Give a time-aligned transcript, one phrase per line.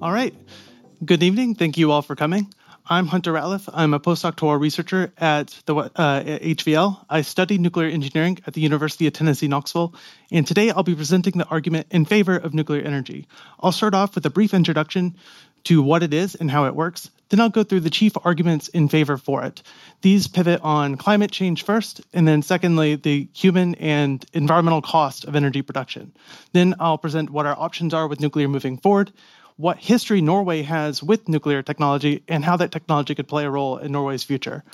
[0.00, 0.34] All right.
[1.04, 1.54] Good evening.
[1.54, 2.52] Thank you all for coming.
[2.86, 3.68] I'm Hunter Ratliff.
[3.70, 5.90] I'm a postdoctoral researcher at the uh,
[6.24, 7.04] HVL.
[7.10, 9.94] I study nuclear engineering at the University of Tennessee, Knoxville,
[10.32, 13.28] and today I'll be presenting the argument in favor of nuclear energy.
[13.60, 15.16] I'll start off with a brief introduction
[15.64, 17.10] to what it is and how it works.
[17.30, 19.62] Then I'll go through the chief arguments in favor for it.
[20.02, 25.36] These pivot on climate change first, and then secondly, the human and environmental cost of
[25.36, 26.12] energy production.
[26.52, 29.12] Then I'll present what our options are with nuclear moving forward,
[29.56, 33.78] what history Norway has with nuclear technology and how that technology could play a role
[33.78, 34.64] in Norway's future.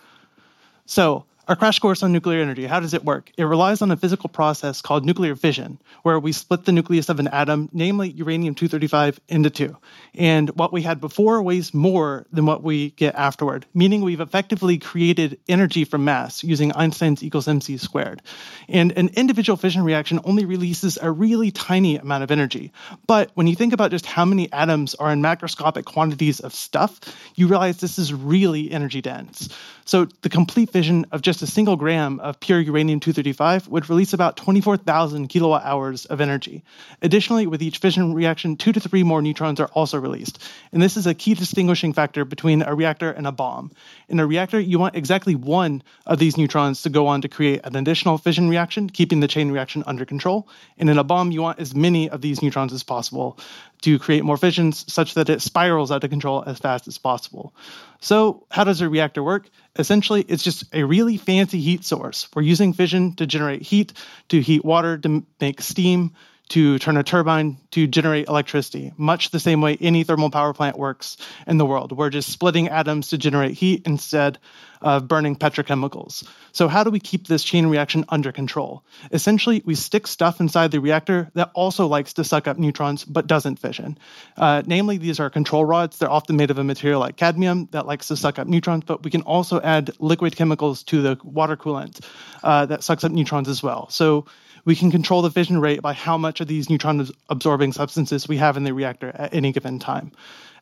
[0.86, 3.30] So, our crash course on nuclear energy, how does it work?
[3.36, 7.20] It relies on a physical process called nuclear fission, where we split the nucleus of
[7.20, 9.76] an atom, namely uranium 235, into two.
[10.14, 14.78] And what we had before weighs more than what we get afterward, meaning we've effectively
[14.78, 18.22] created energy from mass using Einstein's equals mc squared.
[18.68, 22.72] And an individual fission reaction only releases a really tiny amount of energy.
[23.06, 26.98] But when you think about just how many atoms are in macroscopic quantities of stuff,
[27.36, 29.48] you realize this is really energy dense.
[29.84, 33.90] So the complete fission of just just a single gram of pure uranium 235 would
[33.90, 36.64] release about 24,000 kilowatt hours of energy.
[37.02, 40.42] Additionally, with each fission reaction, two to three more neutrons are also released.
[40.72, 43.70] And this is a key distinguishing factor between a reactor and a bomb.
[44.08, 47.60] In a reactor, you want exactly one of these neutrons to go on to create
[47.64, 50.48] an additional fission reaction, keeping the chain reaction under control.
[50.78, 53.38] And in a bomb, you want as many of these neutrons as possible
[53.82, 57.54] to create more fissions such that it spirals out of control as fast as possible.
[58.00, 59.48] So, how does a reactor work?
[59.78, 62.28] Essentially, it's just a really fancy heat source.
[62.34, 63.92] We're using fission to generate heat,
[64.28, 66.14] to heat water, to make steam,
[66.48, 70.78] to turn a turbine to generate electricity, much the same way any thermal power plant
[70.78, 71.16] works
[71.46, 71.92] in the world.
[71.92, 74.38] We're just splitting atoms to generate heat instead
[74.80, 76.26] of burning petrochemicals.
[76.52, 78.84] So, how do we keep this chain reaction under control?
[79.10, 83.26] Essentially, we stick stuff inside the reactor that also likes to suck up neutrons but
[83.26, 83.98] doesn't fission.
[84.36, 85.98] Uh, namely, these are control rods.
[85.98, 89.02] They're often made of a material like cadmium that likes to suck up neutrons, but
[89.02, 92.04] we can also add liquid chemicals to the water coolant
[92.42, 93.88] uh, that sucks up neutrons as well.
[93.90, 94.26] So,
[94.66, 98.36] we can control the fission rate by how much of these neutron absorbing substances we
[98.36, 100.12] have in the reactor at any given time.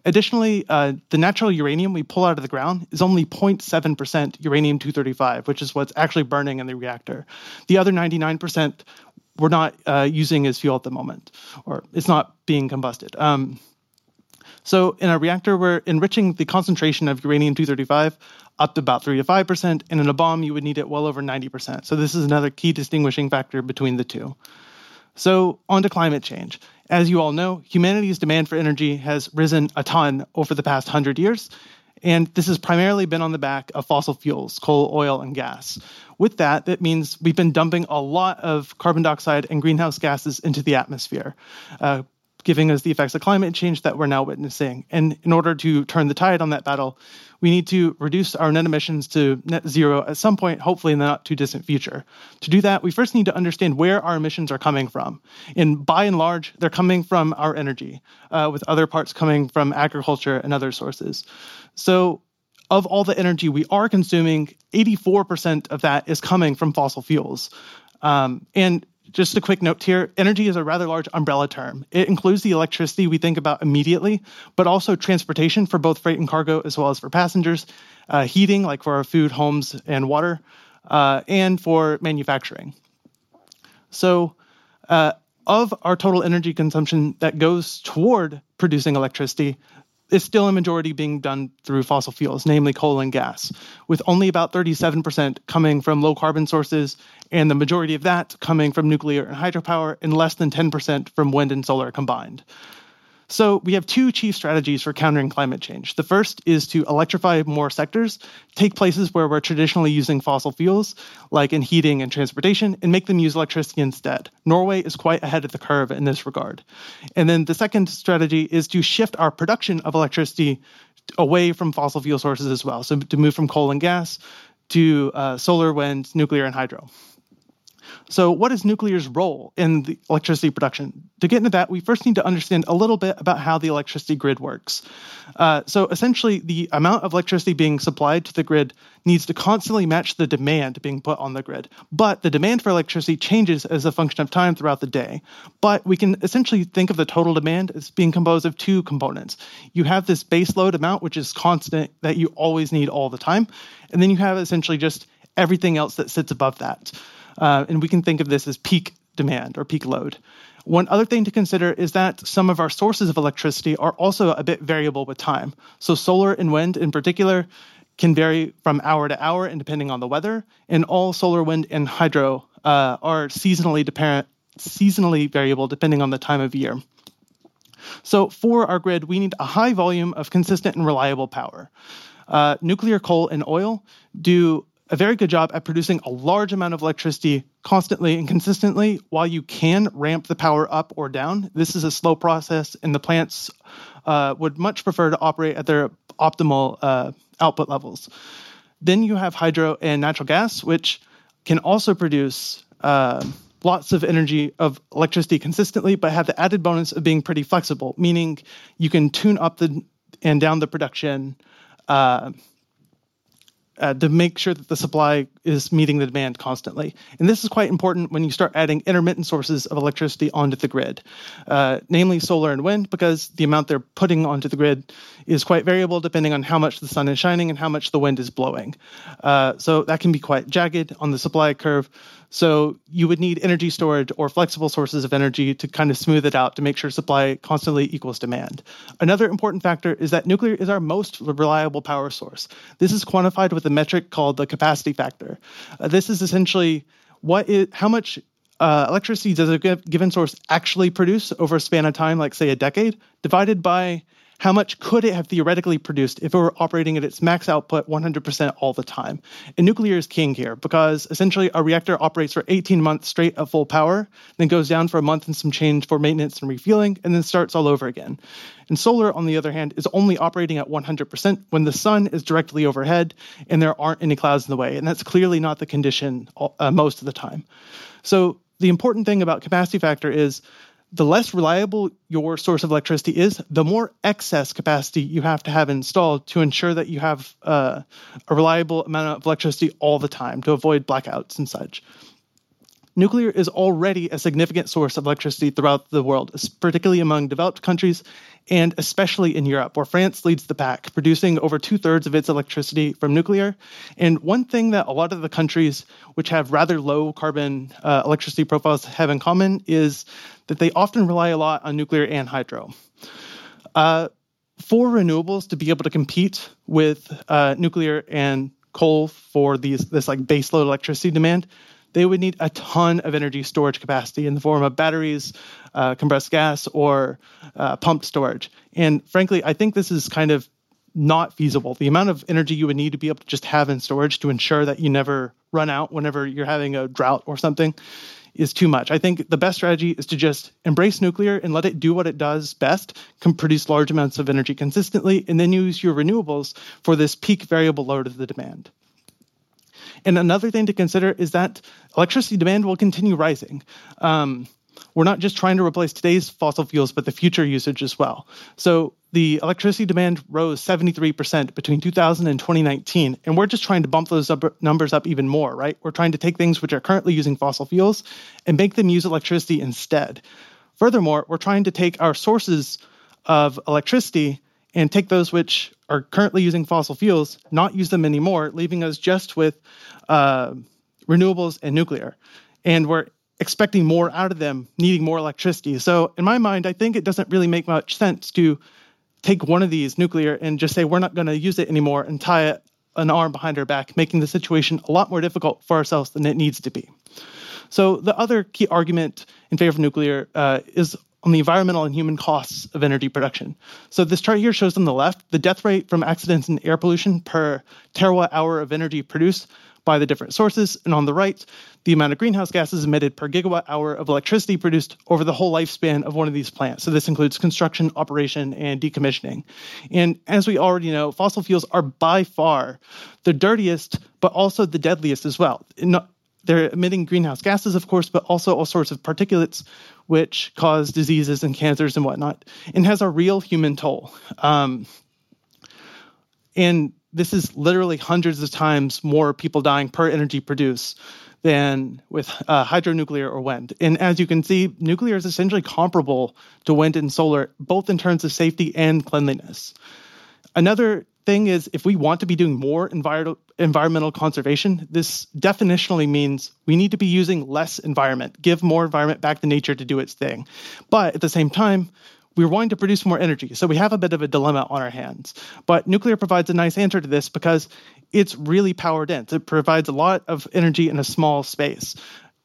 [0.05, 4.79] Additionally, uh, the natural uranium we pull out of the ground is only 0.7% uranium
[4.79, 7.27] 235, which is what's actually burning in the reactor.
[7.67, 8.75] The other 99%
[9.37, 11.33] we're not uh, using as fuel at the moment,
[11.67, 13.21] or it's not being combusted.
[13.21, 13.59] Um,
[14.65, 18.19] so in a reactor, we're enriching the concentration of uranium 235
[18.59, 21.07] up to about 3 to 5%, and in a bomb, you would need it well
[21.07, 21.85] over 90%.
[21.85, 24.35] So this is another key distinguishing factor between the two.
[25.17, 26.59] So, on to climate change.
[26.91, 30.89] As you all know, humanity's demand for energy has risen a ton over the past
[30.89, 31.51] 100 years,
[32.03, 35.79] and this has primarily been on the back of fossil fuels, coal, oil, and gas.
[36.19, 40.41] With that, that means we've been dumping a lot of carbon dioxide and greenhouse gases
[40.41, 41.35] into the atmosphere.
[41.81, 42.03] Uh,
[42.45, 44.85] giving us the effects of climate change that we're now witnessing.
[44.91, 46.99] And in order to turn the tide on that battle,
[47.41, 50.99] we need to reduce our net emissions to net zero at some point, hopefully in
[50.99, 52.05] the not too distant future.
[52.41, 55.21] To do that, we first need to understand where our emissions are coming from.
[55.57, 58.01] And by and large, they're coming from our energy,
[58.31, 61.25] uh, with other parts coming from agriculture and other sources.
[61.75, 62.23] So,
[62.71, 67.51] of all the energy we are consuming, 84% of that is coming from fossil fuels.
[68.01, 71.87] Um, and just a quick note here energy is a rather large umbrella term.
[71.91, 74.23] It includes the electricity we think about immediately,
[74.57, 77.65] but also transportation for both freight and cargo, as well as for passengers,
[78.09, 80.41] uh, heating, like for our food, homes, and water,
[80.91, 82.75] uh, and for manufacturing.
[83.91, 84.35] So,
[84.89, 85.13] uh,
[85.47, 89.57] of our total energy consumption that goes toward producing electricity,
[90.15, 93.53] is still a majority being done through fossil fuels, namely coal and gas,
[93.89, 96.97] with only about 37% coming from low carbon sources,
[97.31, 101.33] and the majority of that coming from nuclear and hydropower, and less than 10% from
[101.33, 102.45] wind and solar combined.
[103.29, 105.97] So we have two chief strategies for countering climate change.
[105.97, 108.19] The first is to electrify more sectors,
[108.55, 110.95] take places where we're traditionally using fossil fuels,
[111.31, 114.31] like in heating and transportation, and make them use electricity instead.
[114.45, 116.63] Norway is quite ahead of the curve in this regard.
[117.17, 120.61] And then the second strategy is to shift our production of electricity
[121.19, 122.83] away from fossil fuel sources as well.
[122.83, 124.19] So to move from coal and gas
[124.71, 126.89] to uh, solar, wind, nuclear, and hydro.
[128.09, 131.09] So, what is nuclear's role in the electricity production?
[131.21, 133.69] To get into that, we first need to understand a little bit about how the
[133.69, 134.83] electricity grid works.
[135.37, 138.73] Uh, so, essentially, the amount of electricity being supplied to the grid
[139.05, 141.69] needs to constantly match the demand being put on the grid.
[141.93, 145.23] But the demand for electricity changes as a function of time throughout the day.
[145.61, 149.37] But we can essentially think of the total demand as being composed of two components.
[149.73, 153.19] You have this base load amount, which is constant, that you always need all the
[153.19, 153.47] time.
[153.93, 155.07] And then you have essentially just
[155.37, 156.93] everything else that sits above that.
[157.39, 160.19] Uh, and we can think of this as peak demand or peak load.
[160.65, 164.33] One other thing to consider is that some of our sources of electricity are also
[164.33, 165.53] a bit variable with time.
[165.79, 167.47] So, solar and wind in particular
[167.99, 170.45] can vary from hour to hour and depending on the weather.
[170.69, 174.27] And all solar, wind, and hydro uh, are seasonally dependent,
[174.59, 176.79] seasonally variable depending on the time of year.
[178.03, 181.71] So, for our grid, we need a high volume of consistent and reliable power.
[182.27, 183.85] Uh, nuclear, coal, and oil
[184.19, 189.01] do a very good job at producing a large amount of electricity constantly and consistently
[189.09, 191.51] while you can ramp the power up or down.
[191.55, 193.51] This is a slow process, and the plants
[194.05, 198.11] uh, would much prefer to operate at their optimal uh, output levels.
[198.83, 201.01] Then you have hydro and natural gas, which
[201.47, 203.25] can also produce uh,
[203.63, 207.95] lots of energy of electricity consistently, but have the added bonus of being pretty flexible,
[207.97, 208.39] meaning
[208.77, 209.83] you can tune up the
[210.23, 211.37] and down the production
[213.79, 216.95] uh, to make sure that the supply is meeting the demand constantly.
[217.19, 220.69] And this is quite important when you start adding intermittent sources of electricity onto the
[220.69, 221.03] grid,
[221.47, 224.93] uh, namely solar and wind, because the amount they're putting onto the grid
[225.27, 227.99] is quite variable depending on how much the sun is shining and how much the
[227.99, 228.75] wind is blowing.
[229.23, 231.89] Uh, so that can be quite jagged on the supply curve.
[232.35, 236.27] So you would need energy storage or flexible sources of energy to kind of smooth
[236.27, 238.61] it out to make sure supply constantly equals demand.
[238.99, 242.49] Another important factor is that nuclear is our most reliable power source.
[242.79, 245.39] This is quantified with a metric called the capacity factor.
[245.79, 246.85] Uh, this is essentially
[247.21, 248.19] what is how much
[248.59, 252.51] uh, electricity does a given source actually produce over a span of time, like say
[252.51, 254.03] a decade, divided by
[254.39, 257.89] how much could it have theoretically produced if it were operating at its max output
[257.89, 259.21] 100% all the time?
[259.57, 263.49] And nuclear is king here because essentially a reactor operates for 18 months straight at
[263.49, 266.99] full power, then goes down for a month and some change for maintenance and refueling,
[267.05, 268.19] and then starts all over again.
[268.69, 272.23] And solar, on the other hand, is only operating at 100% when the sun is
[272.23, 273.15] directly overhead
[273.49, 274.77] and there aren't any clouds in the way.
[274.77, 277.45] And that's clearly not the condition uh, most of the time.
[278.03, 280.43] So the important thing about capacity factor is
[280.95, 285.51] the less reliable your source of electricity is, the more excess capacity you have to
[285.51, 287.83] have installed to ensure that you have uh,
[288.29, 291.83] a reliable amount of electricity all the time to avoid blackouts and such.
[292.95, 296.31] Nuclear is already a significant source of electricity throughout the world,
[296.61, 298.05] particularly among developed countries
[298.51, 302.29] and especially in Europe, where France leads the pack, producing over two thirds of its
[302.29, 303.57] electricity from nuclear.
[303.97, 308.03] And one thing that a lot of the countries which have rather low carbon uh,
[308.05, 310.05] electricity profiles have in common is
[310.49, 312.73] that they often rely a lot on nuclear and hydro.
[313.75, 314.09] Uh,
[314.61, 320.09] for renewables to be able to compete with uh, nuclear and coal for these this
[320.09, 321.47] like baseload electricity demand,
[321.95, 325.33] they would need a ton of energy storage capacity in the form of batteries,
[325.73, 327.19] uh, compressed gas, or
[327.57, 328.51] uh, pumped storage.
[328.75, 330.49] And frankly, I think this is kind of
[330.95, 331.75] not feasible.
[331.75, 334.21] The amount of energy you would need to be able to just have in storage
[334.21, 337.75] to ensure that you never run out whenever you're having a drought or something
[338.35, 338.91] is too much.
[338.91, 342.07] I think the best strategy is to just embrace nuclear and let it do what
[342.07, 346.57] it does best, can produce large amounts of energy consistently, and then use your renewables
[346.83, 348.71] for this peak variable load of the demand.
[350.05, 351.61] And another thing to consider is that
[351.97, 353.63] electricity demand will continue rising.
[353.99, 354.47] Um,
[354.95, 358.27] we're not just trying to replace today's fossil fuels, but the future usage as well.
[358.57, 363.89] So the electricity demand rose 73% between 2000 and 2019, and we're just trying to
[363.89, 365.77] bump those up, numbers up even more, right?
[365.83, 368.05] We're trying to take things which are currently using fossil fuels
[368.47, 370.23] and make them use electricity instead.
[370.77, 372.79] Furthermore, we're trying to take our sources
[373.25, 374.41] of electricity
[374.75, 378.99] and take those which are currently using fossil fuels, not use them anymore, leaving us
[378.99, 379.61] just with
[380.09, 380.55] uh,
[381.07, 382.17] renewables and nuclear.
[382.65, 383.07] And we're
[383.41, 385.79] expecting more out of them, needing more electricity.
[385.79, 388.59] So, in my mind, I think it doesn't really make much sense to
[389.23, 392.03] take one of these nuclear and just say we're not going to use it anymore
[392.03, 392.63] and tie it,
[392.97, 396.27] an arm behind our back, making the situation a lot more difficult for ourselves than
[396.27, 396.89] it needs to be.
[397.71, 401.95] So, the other key argument in favor of nuclear uh, is on the environmental and
[401.95, 403.57] human costs of energy production.
[403.91, 406.77] So this chart here shows on the left the death rate from accidents and air
[406.77, 407.63] pollution per
[407.95, 409.49] terawatt hour of energy produced
[409.85, 411.45] by the different sources, and on the right,
[411.85, 415.53] the amount of greenhouse gases emitted per gigawatt hour of electricity produced over the whole
[415.53, 416.85] lifespan of one of these plants.
[416.85, 419.45] So this includes construction, operation, and decommissioning.
[419.91, 422.81] And as we already know, fossil fuels are by far
[423.25, 425.67] the dirtiest, but also the deadliest as well.
[426.47, 429.65] They're emitting greenhouse gases, of course, but also all sorts of particulates,
[430.07, 432.45] which cause diseases and cancers and whatnot,
[432.75, 434.13] and has a real human toll.
[434.39, 434.87] Um,
[436.57, 440.99] and this is literally hundreds of times more people dying per energy produced
[441.43, 443.75] than with uh, hydronuclear or wind.
[443.81, 447.99] And as you can see, nuclear is essentially comparable to wind and solar, both in
[447.99, 449.75] terms of safety and cleanliness.
[450.57, 456.09] Another thing is, if we want to be doing more envir- environmental conservation, this definitionally
[456.09, 459.85] means we need to be using less environment, give more environment back to nature to
[459.85, 460.47] do its thing.
[460.91, 461.91] But at the same time,
[462.37, 463.55] we're wanting to produce more energy.
[463.55, 465.35] So we have a bit of a dilemma on our hands.
[465.67, 467.69] But nuclear provides a nice answer to this because
[468.13, 469.33] it's really power dense.
[469.33, 471.95] It provides a lot of energy in a small space.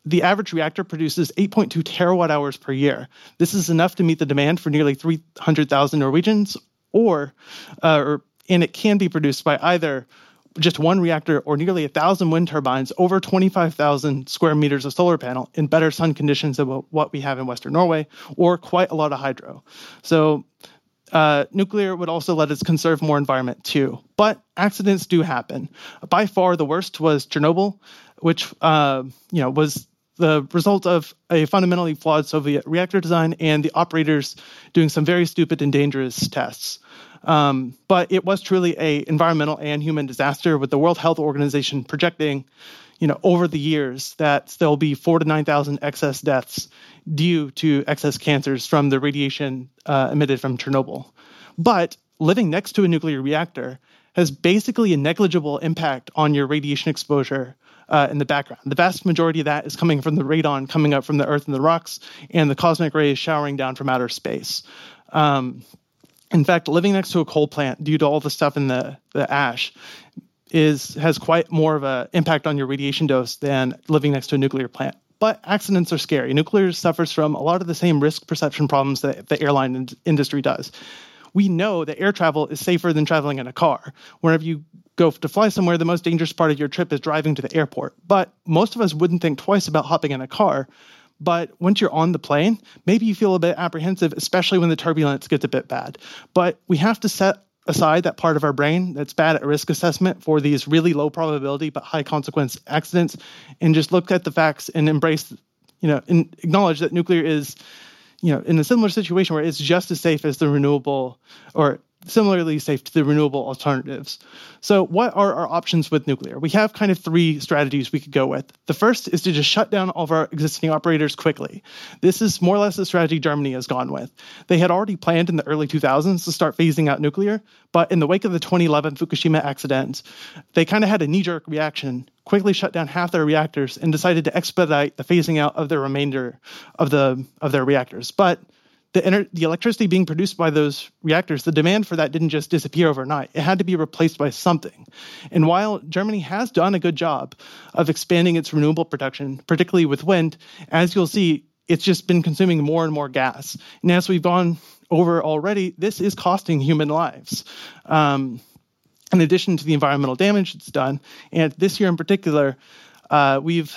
[0.06, 3.08] The average reactor produces 8.2 terawatt hours per year.
[3.38, 6.56] This is enough to meet the demand for nearly 300,000 Norwegians,
[6.92, 7.34] or,
[7.84, 10.08] uh, or and it can be produced by either
[10.58, 15.18] just one reactor or nearly a thousand wind turbines over 25,000 square meters of solar
[15.18, 18.96] panel in better sun conditions than what we have in Western Norway, or quite a
[18.96, 19.64] lot of hydro.
[20.02, 20.46] So
[21.12, 24.00] uh, nuclear would also let us conserve more environment too.
[24.18, 25.70] But accidents do happen.
[26.08, 27.80] By far, the worst was Chernobyl,
[28.20, 29.88] which uh, you know was
[30.18, 34.36] the result of a fundamentally flawed Soviet reactor design and the operators
[34.74, 36.80] doing some very stupid and dangerous tests.
[37.24, 41.84] Um, but it was truly a environmental and human disaster with the World Health Organization
[41.84, 42.46] projecting,
[43.00, 46.70] you know, over the years that there'll be four to 9,000 excess deaths
[47.14, 51.12] due to excess cancers from the radiation uh, emitted from Chernobyl.
[51.58, 53.80] But living next to a nuclear reactor
[54.14, 57.56] has basically a negligible impact on your radiation exposure
[57.90, 58.62] uh, in the background.
[58.66, 61.46] The vast majority of that is coming from the radon coming up from the Earth
[61.46, 62.00] and the rocks,
[62.30, 64.64] and the cosmic rays showering down from outer space.
[65.12, 65.64] Um,
[66.32, 68.98] in fact, living next to a coal plant due to all the stuff in the,
[69.14, 69.74] the ash
[70.52, 74.36] is has quite more of an impact on your radiation dose than living next to
[74.36, 74.96] a nuclear plant.
[75.20, 76.34] But accidents are scary.
[76.34, 79.90] Nuclear suffers from a lot of the same risk perception problems that the airline in-
[80.06, 80.72] industry does.
[81.34, 83.94] We know that air travel is safer than traveling in a car.
[84.22, 84.64] Whenever you
[84.96, 87.56] go to fly somewhere, the most dangerous part of your trip is driving to the
[87.56, 87.96] airport.
[88.08, 90.68] But most of us wouldn't think twice about hopping in a car
[91.20, 94.76] but once you're on the plane, maybe you feel a bit apprehensive, especially when the
[94.76, 95.98] turbulence gets a bit bad.
[96.34, 99.70] But we have to set aside that part of our brain that's bad at risk
[99.70, 103.16] assessment for these really low probability but high consequence accidents
[103.62, 105.32] and just look at the facts and embrace,
[105.80, 107.56] you know, and acknowledge that nuclear is,
[108.22, 111.20] you know, in a similar situation where it's just as safe as the renewable
[111.54, 114.20] or similarly safe to the renewable alternatives.
[114.62, 116.40] So, what are our options with nuclear?
[116.40, 118.52] We have kind of three strategies we could go with.
[118.68, 121.64] The first is to just shut down all of our existing operators quickly.
[122.02, 124.12] This is more or less the strategy Germany has gone with.
[124.48, 127.42] They had already planned in the early 2000s to start phasing out nuclear,
[127.72, 130.04] but in the wake of the 2011 Fukushima accident,
[130.54, 133.92] they kind of had a knee jerk reaction, quickly shut down half their reactors, and
[133.92, 136.40] decided to expedite the phasing out of the remainder
[136.76, 138.12] of the of their reactors.
[138.12, 138.40] But
[138.94, 142.90] the, the electricity being produced by those reactors, the demand for that didn't just disappear
[142.90, 143.30] overnight.
[143.34, 144.88] It had to be replaced by something.
[145.32, 147.36] And while Germany has done a good job
[147.74, 150.38] of expanding its renewable production, particularly with wind,
[150.70, 153.58] as you'll see, it's just been consuming more and more gas.
[153.84, 154.58] And as we've gone
[154.90, 157.46] over already, this is costing human lives.
[157.86, 158.42] Um,
[159.14, 161.00] in addition to the environmental damage it's done,
[161.32, 162.58] and this year in particular,
[163.10, 163.76] uh, we've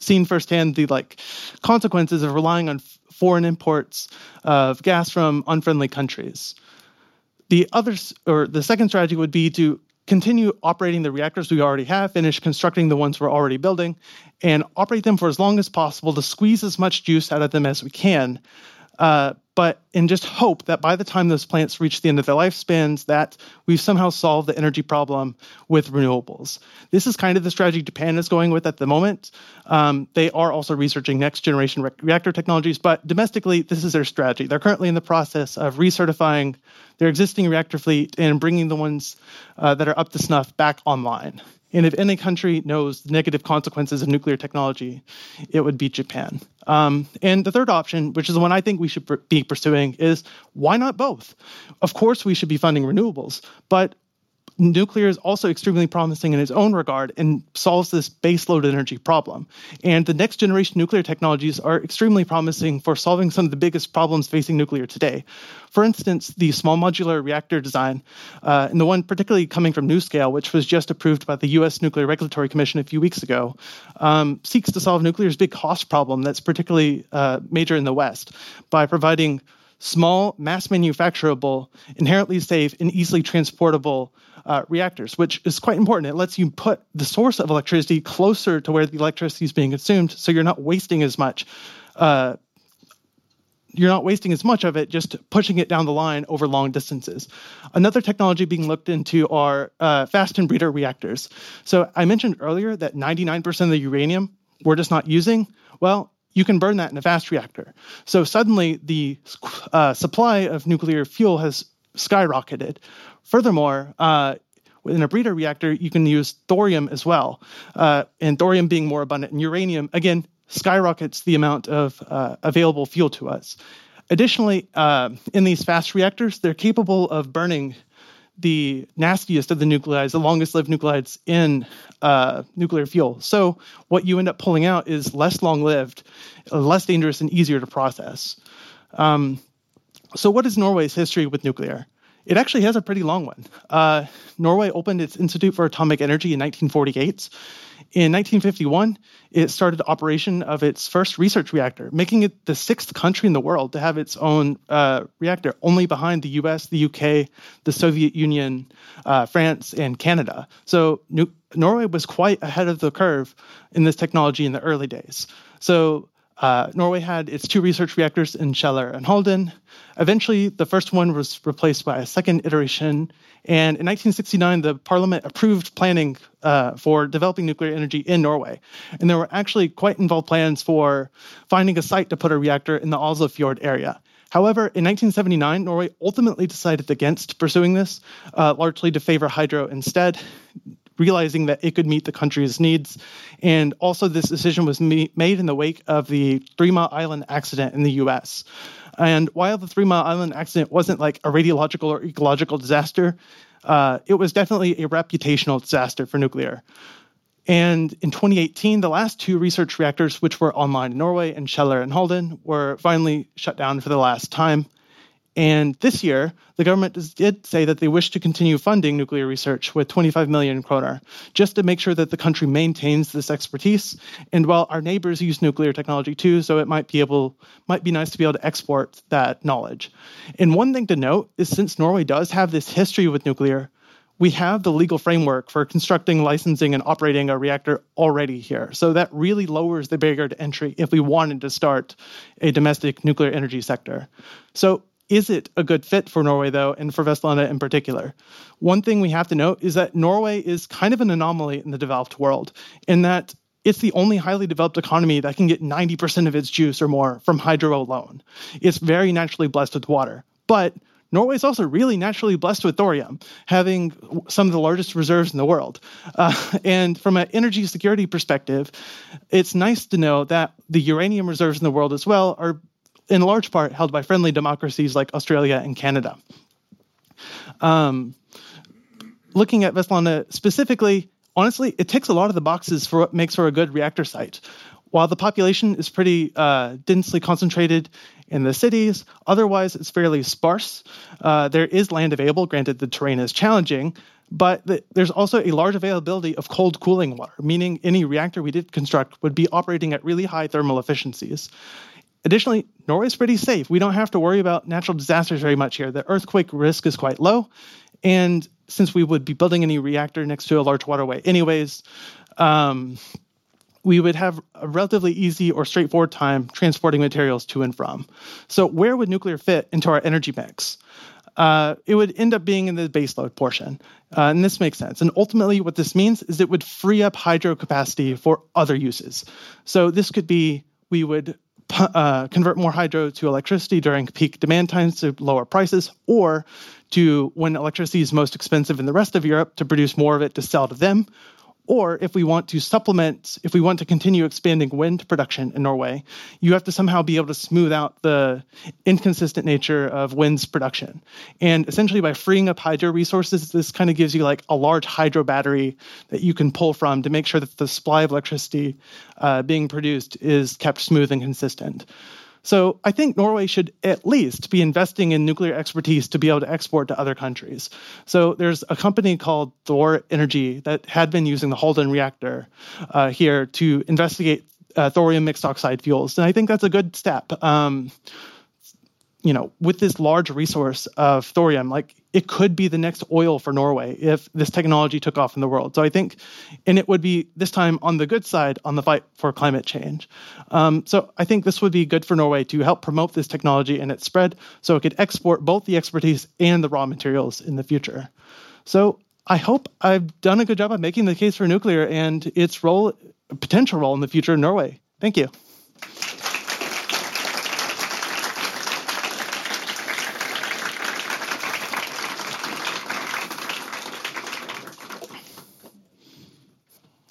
[0.00, 1.20] seen firsthand the like
[1.62, 2.80] consequences of relying on
[3.20, 4.08] foreign imports
[4.44, 6.54] of gas from unfriendly countries.
[7.50, 7.94] The other,
[8.26, 12.40] or the second strategy would be to continue operating the reactors we already have, finish
[12.40, 13.94] constructing the ones we're already building,
[14.42, 17.50] and operate them for as long as possible to squeeze as much juice out of
[17.50, 18.40] them as we can.
[18.98, 22.24] Uh, but and just hope that by the time those plants reach the end of
[22.24, 23.36] their lifespans that
[23.66, 25.36] we've somehow solved the energy problem
[25.68, 26.60] with renewables.
[26.90, 29.30] This is kind of the strategy japan is going with at the moment.
[29.66, 34.06] Um, they are also researching next generation re- reactor technologies but domestically this is their
[34.06, 34.46] strategy.
[34.46, 36.54] They're currently in the process of recertifying
[36.96, 39.16] their existing reactor fleet and bringing the ones
[39.58, 43.42] uh, that are up to snuff back online and if any country knows the negative
[43.42, 45.02] consequences of nuclear technology,
[45.50, 46.40] it would be Japan.
[46.66, 49.94] Um, and the third option, which is the one I think we should be pursuing,
[49.94, 51.34] is why not both?
[51.82, 53.94] Of course, we should be funding renewables, but
[54.60, 59.48] nuclear is also extremely promising in its own regard and solves this baseload energy problem.
[59.82, 63.92] And the next generation nuclear technologies are extremely promising for solving some of the biggest
[63.92, 65.24] problems facing nuclear today.
[65.70, 68.02] For instance, the small modular reactor design,
[68.42, 71.80] uh, and the one particularly coming from NuScale, which was just approved by the U.S.
[71.80, 73.56] Nuclear Regulatory Commission a few weeks ago,
[73.96, 78.32] um, seeks to solve nuclear's big cost problem that's particularly uh, major in the West
[78.68, 79.40] by providing
[79.80, 84.14] small, mass manufacturable, inherently safe, and easily transportable
[84.46, 86.06] uh, reactors, which is quite important.
[86.06, 89.70] It lets you put the source of electricity closer to where the electricity is being
[89.70, 91.46] consumed, so you're not wasting as much.
[91.96, 92.36] Uh,
[93.72, 96.72] you're not wasting as much of it just pushing it down the line over long
[96.72, 97.28] distances.
[97.72, 101.28] Another technology being looked into are uh, fast and breeder reactors.
[101.64, 105.46] So I mentioned earlier that 99% of the uranium we're just not using.
[105.78, 107.74] Well, you can burn that in a fast reactor.
[108.04, 109.18] So suddenly the
[109.72, 111.64] uh, supply of nuclear fuel has
[111.96, 112.76] skyrocketed
[113.30, 114.34] furthermore, uh,
[114.86, 117.40] in a breeder reactor, you can use thorium as well.
[117.74, 122.86] Uh, and thorium being more abundant than uranium, again, skyrockets the amount of uh, available
[122.86, 123.56] fuel to us.
[124.08, 127.76] Additionally, uh, in these fast reactors, they're capable of burning
[128.40, 131.66] the nastiest of the nuclides, the longest lived nuclides in
[132.02, 133.20] uh, nuclear fuel.
[133.20, 136.02] So, what you end up pulling out is less long lived,
[136.50, 138.40] less dangerous, and easier to process.
[138.94, 139.40] Um,
[140.16, 141.86] so, what is Norway's history with nuclear?
[142.26, 143.44] It actually has a pretty long one.
[143.68, 144.06] Uh,
[144.38, 147.28] Norway opened its Institute for Atomic Energy in 1948.
[147.92, 148.98] In 1951,
[149.32, 153.40] it started operation of its first research reactor, making it the sixth country in the
[153.40, 157.28] world to have its own uh, reactor, only behind the US, the UK,
[157.64, 158.70] the Soviet Union,
[159.04, 160.46] uh, France, and Canada.
[160.66, 163.34] So New- Norway was quite ahead of the curve
[163.72, 165.26] in this technology in the early days.
[165.58, 166.09] So
[166.40, 169.52] uh, Norway had its two research reactors in Kjeller and Halden.
[169.98, 173.12] Eventually, the first one was replaced by a second iteration.
[173.44, 178.60] And in 1969, the parliament approved planning uh, for developing nuclear energy in Norway.
[178.98, 181.10] And there were actually quite involved plans for
[181.48, 184.00] finding a site to put a reactor in the Oslofjord area.
[184.30, 188.00] However, in 1979, Norway ultimately decided against pursuing this,
[188.32, 190.18] uh, largely to favor hydro instead
[191.00, 192.98] realizing that it could meet the country's needs.
[193.42, 197.74] And also, this decision was made in the wake of the Three Mile Island accident
[197.74, 198.44] in the US.
[198.98, 203.16] And while the Three Mile Island accident wasn't like a radiological or ecological disaster,
[203.64, 206.62] uh, it was definitely a reputational disaster for nuclear.
[207.46, 211.82] And in 2018, the last two research reactors, which were online in Norway and Kjeller
[211.82, 214.66] and Halden, were finally shut down for the last time.
[215.36, 219.74] And this year, the government did say that they wish to continue funding nuclear research
[219.74, 221.00] with 25 million kroner,
[221.34, 223.96] just to make sure that the country maintains this expertise.
[224.32, 227.36] And while our neighbors use nuclear technology too, so it might be able
[227.68, 229.92] might be nice to be able to export that knowledge.
[230.38, 233.70] And one thing to note is since Norway does have this history with nuclear,
[234.18, 238.70] we have the legal framework for constructing, licensing, and operating a reactor already here.
[238.72, 241.96] So that really lowers the barrier to entry if we wanted to start
[242.42, 244.08] a domestic nuclear energy sector.
[244.52, 248.14] So is it a good fit for Norway, though, and for Vestlandet in particular?
[248.60, 251.72] One thing we have to note is that Norway is kind of an anomaly in
[251.72, 252.52] the developed world,
[252.86, 256.80] in that it's the only highly developed economy that can get 90% of its juice
[256.80, 258.22] or more from hydro alone.
[258.62, 260.24] It's very naturally blessed with water.
[260.46, 260.74] But
[261.12, 263.92] Norway is also really naturally blessed with thorium, having
[264.28, 265.80] some of the largest reserves in the world.
[266.14, 266.32] Uh,
[266.64, 268.70] and from an energy security perspective,
[269.28, 272.60] it's nice to know that the uranium reserves in the world as well are
[273.10, 276.16] in large part held by friendly democracies like Australia and Canada.
[277.60, 278.14] Um,
[279.34, 283.34] looking at Vestlandet specifically, honestly, it ticks a lot of the boxes for what makes
[283.34, 284.40] for a good reactor site.
[284.90, 287.88] While the population is pretty uh, densely concentrated
[288.28, 290.82] in the cities, otherwise it's fairly sparse.
[291.20, 293.96] Uh, there is land available, granted the terrain is challenging,
[294.32, 298.50] but the, there's also a large availability of cold cooling water, meaning any reactor we
[298.50, 301.50] did construct would be operating at really high thermal efficiencies.
[302.24, 303.70] Additionally, Norway is pretty safe.
[303.70, 305.90] We don't have to worry about natural disasters very much here.
[305.90, 307.48] The earthquake risk is quite low.
[308.02, 311.82] And since we would be building a new reactor next to a large waterway, anyways,
[312.36, 312.98] um,
[313.82, 318.06] we would have a relatively easy or straightforward time transporting materials to and from.
[318.48, 320.78] So, where would nuclear fit into our energy mix?
[321.36, 323.80] Uh, it would end up being in the baseload portion.
[324.14, 325.00] Uh, and this makes sense.
[325.00, 329.24] And ultimately, what this means is it would free up hydro capacity for other uses.
[329.64, 331.38] So, this could be we would
[331.78, 336.44] uh, convert more hydro to electricity during peak demand times to lower prices, or
[336.90, 340.22] to when electricity is most expensive in the rest of Europe to produce more of
[340.22, 341.06] it to sell to them,
[341.70, 345.62] or if we want to supplement, if we want to continue expanding wind production in
[345.62, 346.02] Norway,
[346.40, 348.42] you have to somehow be able to smooth out the
[348.84, 351.00] inconsistent nature of wind's production.
[351.40, 354.84] And essentially, by freeing up hydro resources, this kind of gives you like a large
[354.84, 355.76] hydro battery
[356.08, 358.76] that you can pull from to make sure that the supply of electricity
[359.18, 361.86] uh, being produced is kept smooth and consistent.
[362.42, 366.40] So I think Norway should at least be investing in nuclear expertise to be able
[366.40, 367.70] to export to other countries.
[368.06, 372.48] So there's a company called Thor Energy that had been using the Halden reactor
[372.88, 374.44] uh, here to investigate
[374.76, 377.42] uh, thorium mixed oxide fuels, and I think that's a good step.
[377.42, 377.90] Um,
[379.22, 383.38] you know, with this large resource of thorium, like it could be the next oil
[383.38, 385.74] for Norway if this technology took off in the world.
[385.74, 386.16] So I think,
[386.66, 389.66] and it would be this time on the good side on the fight for climate
[389.66, 390.08] change.
[390.50, 393.78] Um, so I think this would be good for Norway to help promote this technology
[393.80, 397.56] and its spread so it could export both the expertise and the raw materials in
[397.56, 398.08] the future.
[398.64, 402.24] So I hope I've done a good job of making the case for nuclear and
[402.34, 402.94] its role,
[403.40, 404.80] potential role in the future in Norway.
[404.98, 405.28] Thank you.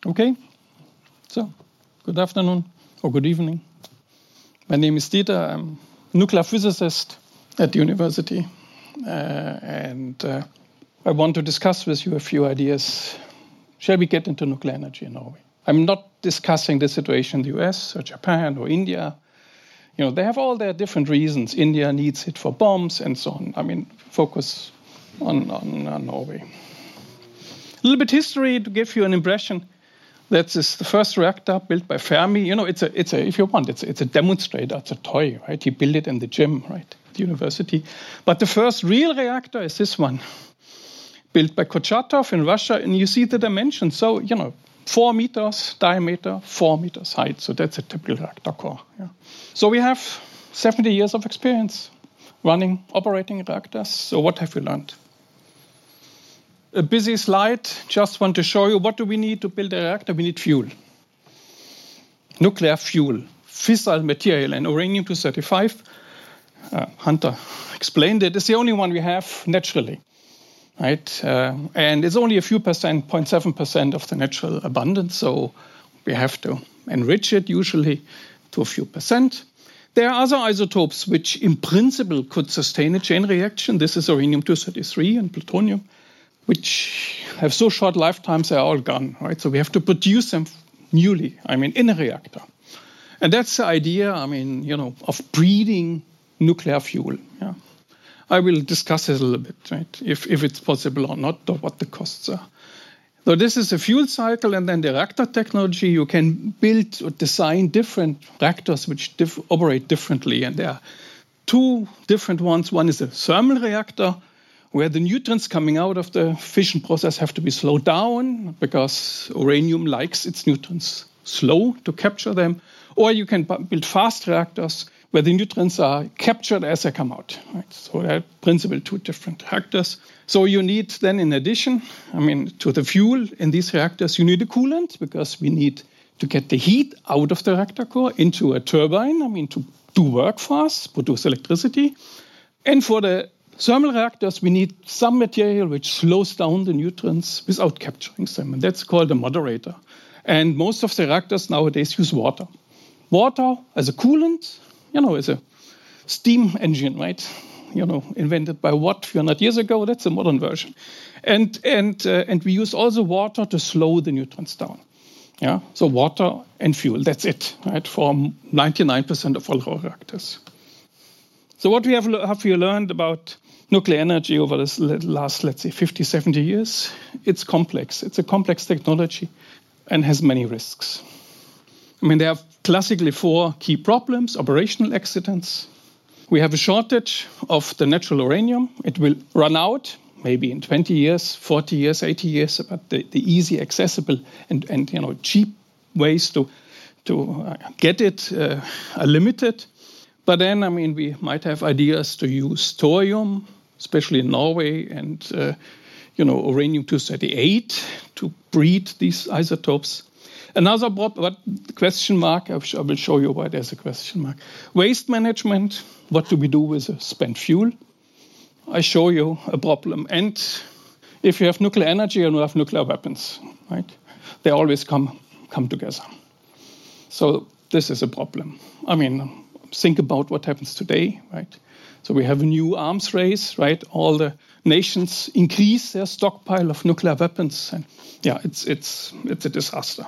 [0.09, 0.35] Okay?
[1.27, 1.53] So,
[2.03, 2.65] good afternoon
[3.03, 3.61] or good evening.
[4.67, 5.37] My name is Dieter.
[5.37, 5.77] I'm
[6.13, 7.19] a nuclear physicist
[7.59, 8.47] at the university.
[9.05, 9.09] Uh,
[9.61, 10.41] and uh,
[11.05, 13.19] I want to discuss with you a few ideas.
[13.77, 15.41] Shall we get into nuclear energy in Norway?
[15.67, 19.15] I'm not discussing the situation in the US or Japan or India.
[19.95, 21.53] You know, they have all their different reasons.
[21.53, 23.53] India needs it for bombs and so on.
[23.55, 24.71] I mean, focus
[25.21, 26.41] on, on, on Norway.
[26.41, 29.67] A little bit history to give you an impression.
[30.29, 32.41] That's the first reactor built by Fermi.
[32.41, 34.91] You know, it's a, it's a, if you want, it's a, it's a demonstrator, it's
[34.91, 35.63] a toy, right?
[35.63, 37.83] He built it in the gym, right, the university.
[38.25, 40.19] But the first real reactor is this one,
[41.33, 43.97] built by Kurchatov in Russia, and you see the dimensions.
[43.97, 44.53] So, you know,
[44.85, 47.41] four meters diameter, four meters height.
[47.41, 48.81] So that's a typical reactor core.
[48.99, 49.07] Yeah.
[49.55, 49.99] So we have
[50.51, 51.89] 70 years of experience
[52.43, 53.89] running, operating reactors.
[53.89, 54.93] So what have we learned?
[56.73, 57.67] A busy slide.
[57.87, 60.13] Just want to show you what do we need to build a reactor?
[60.13, 60.67] We need fuel.
[62.39, 65.81] Nuclear fuel, fissile material, and uranium-235.
[66.71, 67.35] Uh, Hunter
[67.75, 68.35] explained it.
[68.35, 69.99] It's the only one we have naturally,
[70.79, 71.23] right?
[71.23, 75.15] Uh, and it's only a few percent, 0.7 percent of the natural abundance.
[75.15, 75.53] So
[76.05, 78.01] we have to enrich it usually
[78.51, 79.43] to a few percent.
[79.95, 83.79] There are other isotopes which, in principle, could sustain a chain reaction.
[83.79, 85.83] This is uranium-233 and plutonium
[86.49, 89.39] which have so short lifetimes, they're all gone, right?
[89.39, 90.47] So we have to produce them
[90.91, 92.41] newly, I mean, in a reactor.
[93.21, 96.01] And that's the idea, I mean, you know, of breeding
[96.39, 97.17] nuclear fuel.
[97.39, 97.53] Yeah.
[98.31, 100.01] I will discuss it a little bit, right?
[100.03, 102.41] If, if it's possible or not, or what the costs are.
[103.25, 105.89] So this is a fuel cycle, and then the reactor technology.
[105.89, 110.81] You can build or design different reactors which diff operate differently, and there are
[111.45, 112.71] two different ones.
[112.71, 114.15] One is a thermal reactor,
[114.71, 119.31] where the neutrons coming out of the fission process have to be slowed down because
[119.35, 122.61] uranium likes its neutrons slow to capture them.
[122.95, 127.39] Or you can build fast reactors where the neutrons are captured as they come out.
[127.53, 127.73] Right?
[127.73, 129.97] So they're principally two different reactors.
[130.27, 131.81] So you need then, in addition,
[132.13, 135.81] I mean, to the fuel in these reactors, you need a coolant because we need
[136.19, 139.23] to get the heat out of the reactor core into a turbine.
[139.23, 139.63] I mean, to
[139.95, 141.95] do work fast, produce electricity.
[142.65, 147.79] And for the thermal reactors, we need some material which slows down the neutrons without
[147.79, 149.75] capturing them, and that's called a moderator.
[150.25, 152.47] And most of the reactors nowadays use water.
[153.09, 154.59] Water as a coolant,
[154.93, 155.41] you know, as a
[156.05, 157.27] steam engine, right?
[157.73, 159.85] You know, invented by Watt 300 years ago.
[159.85, 160.75] That's a modern version.
[161.23, 164.79] And, and, uh, and we use also water to slow the neutrons down.
[165.39, 170.39] Yeah, so water and fuel, that's it, right, for 99% of all reactors.
[171.59, 173.37] So what we have, have we learned about
[173.71, 176.91] nuclear energy over the last, let's say, 50, 70 years,
[177.25, 178.03] it's complex.
[178.03, 179.29] It's a complex technology
[179.87, 181.03] and has many risks.
[182.01, 185.67] I mean, there are classically four key problems operational accidents.
[186.29, 188.69] We have a shortage of the natural uranium.
[188.85, 193.19] It will run out maybe in 20 years, 40 years, 80 years, but the, the
[193.19, 195.49] easy, accessible, and, and you know, cheap
[195.95, 196.49] ways to,
[197.05, 198.61] to uh, get it uh,
[198.97, 199.65] are limited.
[200.25, 203.47] But then, I mean, we might have ideas to use thorium,
[203.79, 205.53] especially in Norway, and uh,
[206.15, 210.03] you know uranium-238 to breed these isotopes.
[210.55, 211.37] Another what,
[211.75, 214.37] question mark, I will show you why there's a question mark.
[214.73, 217.71] Waste management, what do we do with spent fuel?
[218.71, 220.07] I show you a problem.
[220.09, 220.37] And
[221.23, 223.39] if you have nuclear energy and you have nuclear weapons,
[223.69, 223.89] right?
[224.43, 226.03] They always come, come together.
[227.09, 228.59] So this is a problem.
[228.87, 231.57] I mean, think about what happens today, right?
[232.03, 233.83] So we have a new arms race, right?
[233.91, 234.33] All the
[234.65, 237.85] nations increase their stockpile of nuclear weapons, and
[238.23, 240.05] yeah, it's it's it's a disaster.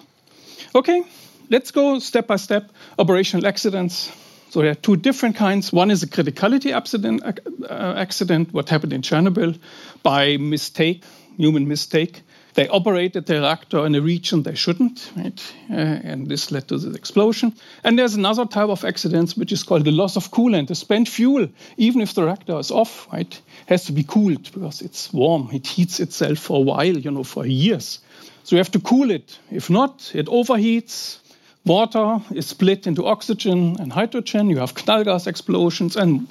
[0.74, 1.04] Okay,
[1.50, 2.72] let's go step by step.
[2.98, 4.12] Operational accidents.
[4.50, 5.72] So there are two different kinds.
[5.72, 9.58] One is a criticality accident, uh, accident, what happened in Chernobyl
[10.04, 11.04] by mistake,
[11.38, 12.22] human mistake.
[12.54, 15.54] They operated the reactor in a region they shouldn't, right?
[15.70, 17.54] Uh, and this led to the explosion.
[17.84, 20.68] And there's another type of accidents which is called the loss of coolant.
[20.68, 24.82] The spent fuel, even if the reactor is off, right, has to be cooled because
[24.82, 25.50] it's warm.
[25.54, 28.00] It heats itself for a while, you know, for years.
[28.44, 29.38] So you have to cool it.
[29.50, 31.20] If not, it overheats.
[31.64, 34.50] Water is split into oxygen and hydrogen.
[34.50, 36.28] You have knallgas explosions, and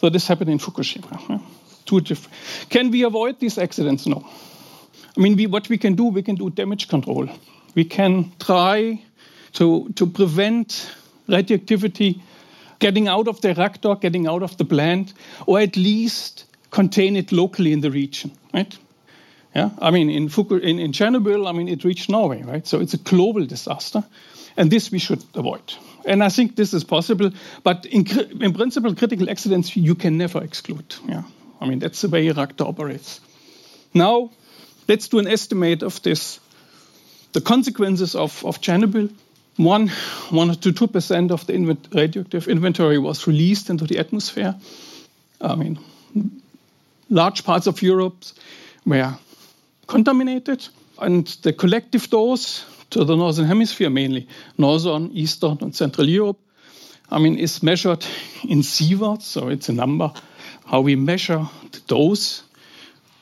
[0.00, 1.40] so this happened in Fukushima.
[1.86, 2.36] Two different.
[2.68, 4.06] Can we avoid these accidents?
[4.06, 4.28] No.
[5.16, 7.28] I mean, we, what we can do, we can do damage control.
[7.74, 9.02] We can try
[9.54, 10.94] to, to prevent
[11.28, 12.22] radioactivity
[12.78, 15.14] getting out of the reactor, getting out of the plant,
[15.46, 18.76] or at least contain it locally in the region, right?
[19.54, 22.66] Yeah, I mean, in, Fuku- in, in Chernobyl, I mean, it reached Norway, right?
[22.66, 24.04] So it's a global disaster.
[24.58, 25.74] And this we should avoid.
[26.04, 27.30] And I think this is possible.
[27.62, 28.06] But in,
[28.42, 30.94] in principle, critical accidents you can never exclude.
[31.08, 31.22] Yeah,
[31.60, 33.20] I mean, that's the way reactor operates.
[33.94, 34.30] Now,
[34.88, 36.40] let's do an estimate of this,
[37.32, 39.12] the consequences of, of Chernobyl.
[39.56, 39.88] One,
[40.30, 44.54] one to two percent of the invent- radioactive inventory was released into the atmosphere.
[45.40, 45.78] I mean,
[47.08, 48.16] large parts of Europe
[48.84, 49.14] were
[49.86, 50.68] contaminated,
[50.98, 56.38] and the collective dose to the northern hemisphere mainly, northern, eastern, and central Europe,
[57.10, 58.04] I mean, is measured
[58.48, 60.12] in sieverts, so it's a number
[60.66, 62.42] how we measure the dose